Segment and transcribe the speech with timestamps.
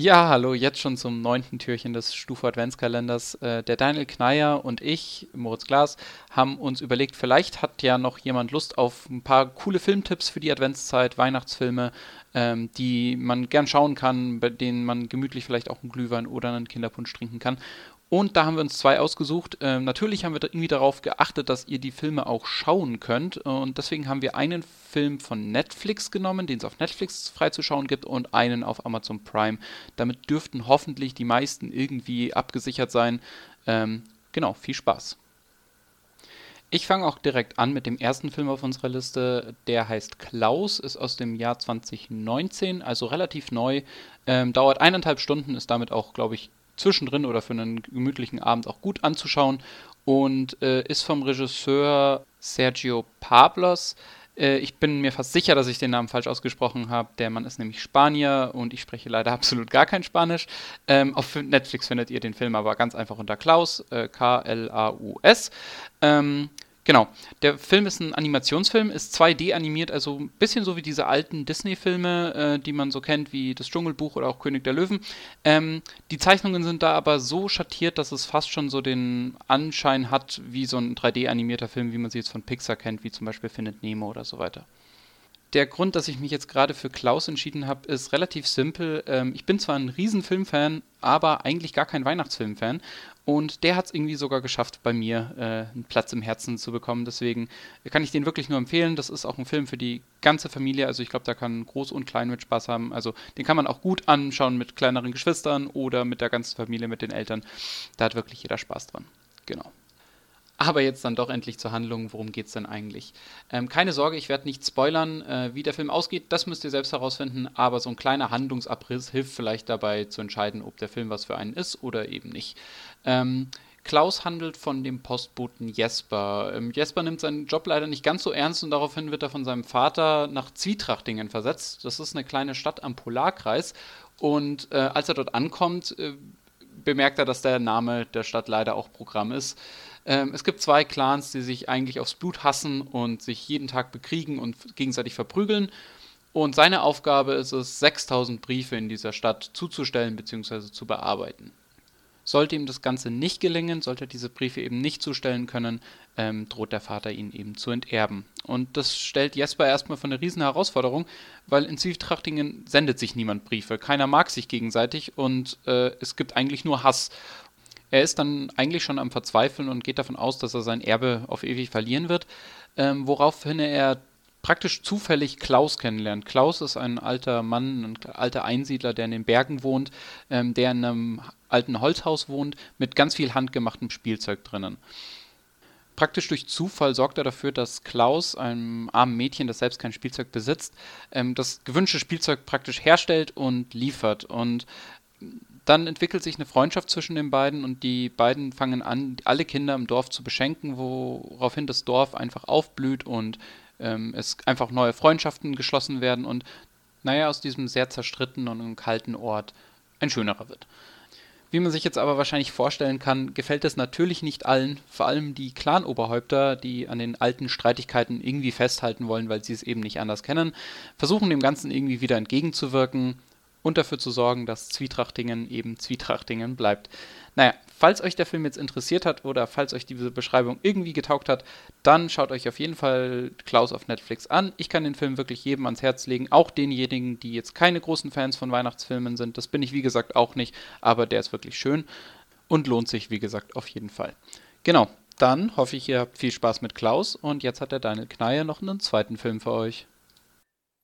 [0.00, 3.34] Ja, hallo, jetzt schon zum neunten Türchen des Stufe Adventskalenders.
[3.42, 5.96] Äh, der Daniel Kneier und ich, Moritz Glas,
[6.30, 10.38] haben uns überlegt, vielleicht hat ja noch jemand Lust auf ein paar coole Filmtipps für
[10.38, 11.90] die Adventszeit, Weihnachtsfilme,
[12.32, 16.52] ähm, die man gern schauen kann, bei denen man gemütlich vielleicht auch einen Glühwein oder
[16.52, 17.58] einen Kinderpunsch trinken kann.
[18.10, 19.58] Und da haben wir uns zwei ausgesucht.
[19.60, 23.36] Ähm, natürlich haben wir irgendwie darauf geachtet, dass ihr die Filme auch schauen könnt.
[23.38, 28.06] Und deswegen haben wir einen Film von Netflix genommen, den es auf Netflix freizuschauen gibt,
[28.06, 29.58] und einen auf Amazon Prime.
[29.96, 33.20] Damit dürften hoffentlich die meisten irgendwie abgesichert sein.
[33.66, 35.18] Ähm, genau, viel Spaß.
[36.70, 39.54] Ich fange auch direkt an mit dem ersten Film auf unserer Liste.
[39.66, 43.82] Der heißt Klaus, ist aus dem Jahr 2019, also relativ neu.
[44.26, 48.66] Ähm, dauert eineinhalb Stunden, ist damit auch, glaube ich, zwischendrin oder für einen gemütlichen Abend
[48.66, 49.58] auch gut anzuschauen
[50.04, 53.94] und äh, ist vom Regisseur Sergio Pablos.
[54.38, 57.10] Äh, ich bin mir fast sicher, dass ich den Namen falsch ausgesprochen habe.
[57.18, 60.46] Der Mann ist nämlich Spanier und ich spreche leider absolut gar kein Spanisch.
[60.86, 65.50] Ähm, auf Netflix findet ihr den Film aber ganz einfach unter Klaus, äh, K-L-A-U-S.
[66.00, 66.50] Ähm,
[66.88, 67.06] Genau.
[67.42, 71.44] Der Film ist ein Animationsfilm, ist 2D animiert, also ein bisschen so wie diese alten
[71.44, 75.00] Disney-Filme, äh, die man so kennt, wie Das Dschungelbuch oder auch König der Löwen.
[75.44, 80.10] Ähm, die Zeichnungen sind da aber so schattiert, dass es fast schon so den Anschein
[80.10, 83.26] hat, wie so ein 3D-animierter Film, wie man sie jetzt von Pixar kennt, wie zum
[83.26, 84.64] Beispiel Findet Nemo oder so weiter
[85.54, 89.02] der Grund, dass ich mich jetzt gerade für Klaus entschieden habe, ist relativ simpel.
[89.06, 92.82] Ähm, ich bin zwar ein Riesenfilmfan, aber eigentlich gar kein Weihnachtsfilmfan.
[93.28, 96.72] Und der hat es irgendwie sogar geschafft, bei mir äh, einen Platz im Herzen zu
[96.72, 97.04] bekommen.
[97.04, 97.50] Deswegen
[97.90, 98.96] kann ich den wirklich nur empfehlen.
[98.96, 100.86] Das ist auch ein Film für die ganze Familie.
[100.86, 102.90] Also ich glaube, da kann Groß und Klein mit Spaß haben.
[102.90, 106.88] Also den kann man auch gut anschauen mit kleineren Geschwistern oder mit der ganzen Familie,
[106.88, 107.44] mit den Eltern.
[107.98, 109.04] Da hat wirklich jeder Spaß dran.
[109.44, 109.70] Genau.
[110.60, 112.12] Aber jetzt dann doch endlich zur Handlung.
[112.12, 113.14] Worum geht es denn eigentlich?
[113.50, 116.24] Ähm, keine Sorge, ich werde nicht spoilern, äh, wie der Film ausgeht.
[116.30, 117.48] Das müsst ihr selbst herausfinden.
[117.54, 121.36] Aber so ein kleiner Handlungsabriss hilft vielleicht dabei zu entscheiden, ob der Film was für
[121.36, 122.58] einen ist oder eben nicht.
[123.04, 123.52] Ähm,
[123.84, 126.52] Klaus handelt von dem Postboten Jesper.
[126.52, 129.44] Ähm, Jesper nimmt seinen Job leider nicht ganz so ernst und daraufhin wird er von
[129.44, 131.84] seinem Vater nach Zwietrachtingen versetzt.
[131.84, 133.74] Das ist eine kleine Stadt am Polarkreis.
[134.18, 136.14] Und äh, als er dort ankommt, äh,
[136.84, 139.58] bemerkt er, dass der Name der Stadt leider auch Programm ist.
[140.08, 143.92] Ähm, es gibt zwei Clans, die sich eigentlich aufs Blut hassen und sich jeden Tag
[143.92, 145.70] bekriegen und gegenseitig verprügeln.
[146.32, 150.72] Und seine Aufgabe ist es, 6000 Briefe in dieser Stadt zuzustellen bzw.
[150.72, 151.52] zu bearbeiten.
[152.24, 155.80] Sollte ihm das Ganze nicht gelingen, sollte er diese Briefe eben nicht zustellen können,
[156.16, 158.24] ähm, droht der Vater ihn eben zu enterben.
[158.44, 161.06] Und das stellt Jesper erstmal von eine riesen Herausforderung,
[161.46, 163.78] weil in Zwietrachtingen sendet sich niemand Briefe.
[163.78, 167.10] Keiner mag sich gegenseitig und äh, es gibt eigentlich nur Hass.
[167.90, 171.24] Er ist dann eigentlich schon am Verzweifeln und geht davon aus, dass er sein Erbe
[171.26, 172.26] auf ewig verlieren wird,
[172.76, 174.00] ähm, woraufhin er
[174.42, 176.24] praktisch zufällig Klaus kennenlernt.
[176.24, 179.90] Klaus ist ein alter Mann, ein alter Einsiedler, der in den Bergen wohnt,
[180.30, 184.76] ähm, der in einem alten Holzhaus wohnt, mit ganz viel handgemachtem Spielzeug drinnen.
[185.96, 190.30] Praktisch durch Zufall sorgt er dafür, dass Klaus, einem armen Mädchen, das selbst kein Spielzeug
[190.30, 190.72] besitzt,
[191.10, 194.24] ähm, das gewünschte Spielzeug praktisch herstellt und liefert.
[194.24, 194.64] Und
[195.68, 199.74] dann entwickelt sich eine Freundschaft zwischen den beiden und die beiden fangen an, alle Kinder
[199.74, 203.38] im Dorf zu beschenken, woraufhin das Dorf einfach aufblüht und
[203.78, 206.44] ähm, es einfach neue Freundschaften geschlossen werden und
[207.02, 209.52] naja, aus diesem sehr zerstrittenen und kalten Ort
[210.00, 210.66] ein schönerer wird.
[211.50, 215.34] Wie man sich jetzt aber wahrscheinlich vorstellen kann, gefällt es natürlich nicht allen, vor allem
[215.34, 220.00] die Clan-Oberhäupter, die an den alten Streitigkeiten irgendwie festhalten wollen, weil sie es eben nicht
[220.00, 220.54] anders kennen,
[220.96, 223.16] versuchen dem Ganzen irgendwie wieder entgegenzuwirken
[223.62, 226.88] und dafür zu sorgen, dass Zwietrachtingen eben Zwietrachtingen bleibt.
[227.34, 231.28] Naja, falls euch der Film jetzt interessiert hat oder falls euch diese Beschreibung irgendwie getaugt
[231.28, 231.44] hat,
[231.82, 234.52] dann schaut euch auf jeden Fall Klaus auf Netflix an.
[234.56, 238.10] Ich kann den Film wirklich jedem ans Herz legen, auch denjenigen, die jetzt keine großen
[238.10, 239.38] Fans von Weihnachtsfilmen sind.
[239.38, 241.84] Das bin ich wie gesagt auch nicht, aber der ist wirklich schön
[242.48, 244.14] und lohnt sich wie gesagt auf jeden Fall.
[244.64, 248.06] Genau, dann hoffe ich, ihr habt viel Spaß mit Klaus und jetzt hat der Daniel
[248.06, 249.86] Kneier noch einen zweiten Film für euch.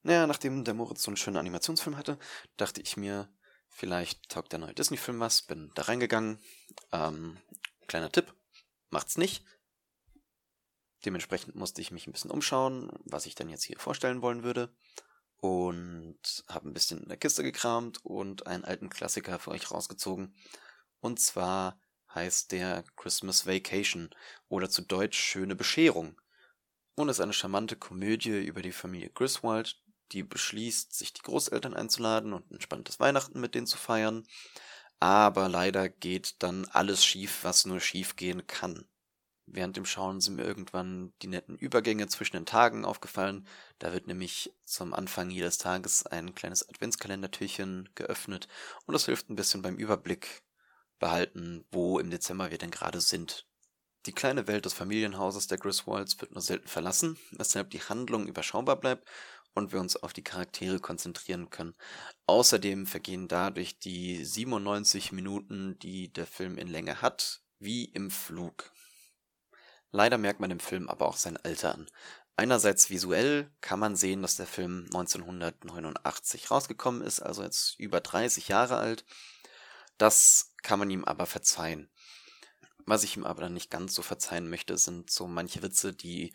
[0.05, 2.19] Naja, nachdem der Moritz so einen schönen Animationsfilm hatte,
[2.59, 3.33] dachte ich mir,
[3.69, 6.39] vielleicht taugt der neue Disney-Film was, bin da reingegangen.
[6.93, 7.39] Ähm,
[7.89, 8.35] kleiner Tipp,
[8.91, 9.45] macht's nicht.
[11.07, 14.77] Dementsprechend musste ich mich ein bisschen umschauen, was ich dann jetzt hier vorstellen wollen würde.
[15.37, 20.35] Und habe ein bisschen in der Kiste gekramt und einen alten Klassiker für euch rausgezogen.
[21.01, 21.81] Und zwar
[22.15, 24.11] heißt der Christmas Vacation
[24.49, 26.21] oder zu Deutsch Schöne Bescherung.
[26.95, 29.83] Und ist eine charmante Komödie über die Familie Griswold,
[30.15, 34.27] die beschließt, sich die Großeltern einzuladen und ein spannendes Weihnachten mit denen zu feiern.
[35.01, 38.87] Aber leider geht dann alles schief, was nur schief gehen kann.
[39.47, 43.47] Während dem Schauen sind mir irgendwann die netten Übergänge zwischen den Tagen aufgefallen.
[43.79, 48.49] Da wird nämlich zum Anfang jedes Tages ein kleines Adventskalendertürchen geöffnet
[48.87, 50.43] und das hilft ein bisschen beim Überblick
[50.99, 53.47] behalten, wo im Dezember wir denn gerade sind.
[54.07, 58.77] Die kleine Welt des Familienhauses der Griswolds wird nur selten verlassen, weshalb die Handlung überschaubar
[58.77, 59.09] bleibt
[59.55, 61.75] und wir uns auf die Charaktere konzentrieren können.
[62.27, 68.73] Außerdem vergehen dadurch die 97 Minuten, die der Film in Länge hat, wie im Flug.
[69.91, 71.87] Leider merkt man dem Film aber auch sein Alter an.
[72.37, 78.49] Einerseits visuell kann man sehen, dass der Film 1989 rausgekommen ist, also jetzt über 30
[78.49, 79.05] Jahre alt.
[79.99, 81.89] Das kann man ihm aber verzeihen.
[82.87, 86.35] Was ich ihm aber dann nicht ganz so verzeihen möchte, sind so manche Witze, die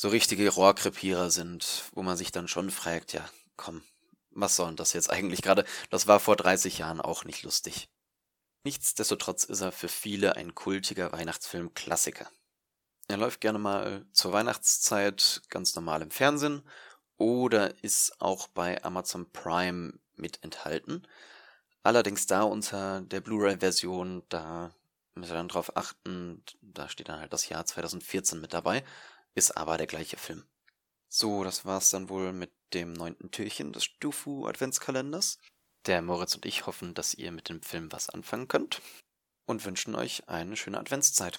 [0.00, 3.82] so richtige Rohrkrepierer sind, wo man sich dann schon fragt, ja, komm,
[4.30, 5.64] was soll denn das jetzt eigentlich gerade?
[5.90, 7.88] Das war vor 30 Jahren auch nicht lustig.
[8.62, 12.30] Nichtsdestotrotz ist er für viele ein kultiger Weihnachtsfilm-Klassiker.
[13.08, 16.62] Er läuft gerne mal zur Weihnachtszeit ganz normal im Fernsehen
[17.16, 21.08] oder ist auch bei Amazon Prime mit enthalten.
[21.82, 24.72] Allerdings da unter der Blu-ray-Version, da
[25.16, 28.84] müsst ihr dann drauf achten, da steht dann halt das Jahr 2014 mit dabei.
[29.38, 30.42] Ist aber der gleiche Film.
[31.06, 35.38] So, das war's dann wohl mit dem neunten Türchen des Stufu Adventskalenders.
[35.86, 38.82] Der Moritz und ich hoffen, dass ihr mit dem Film was anfangen könnt
[39.46, 41.38] und wünschen euch eine schöne Adventszeit.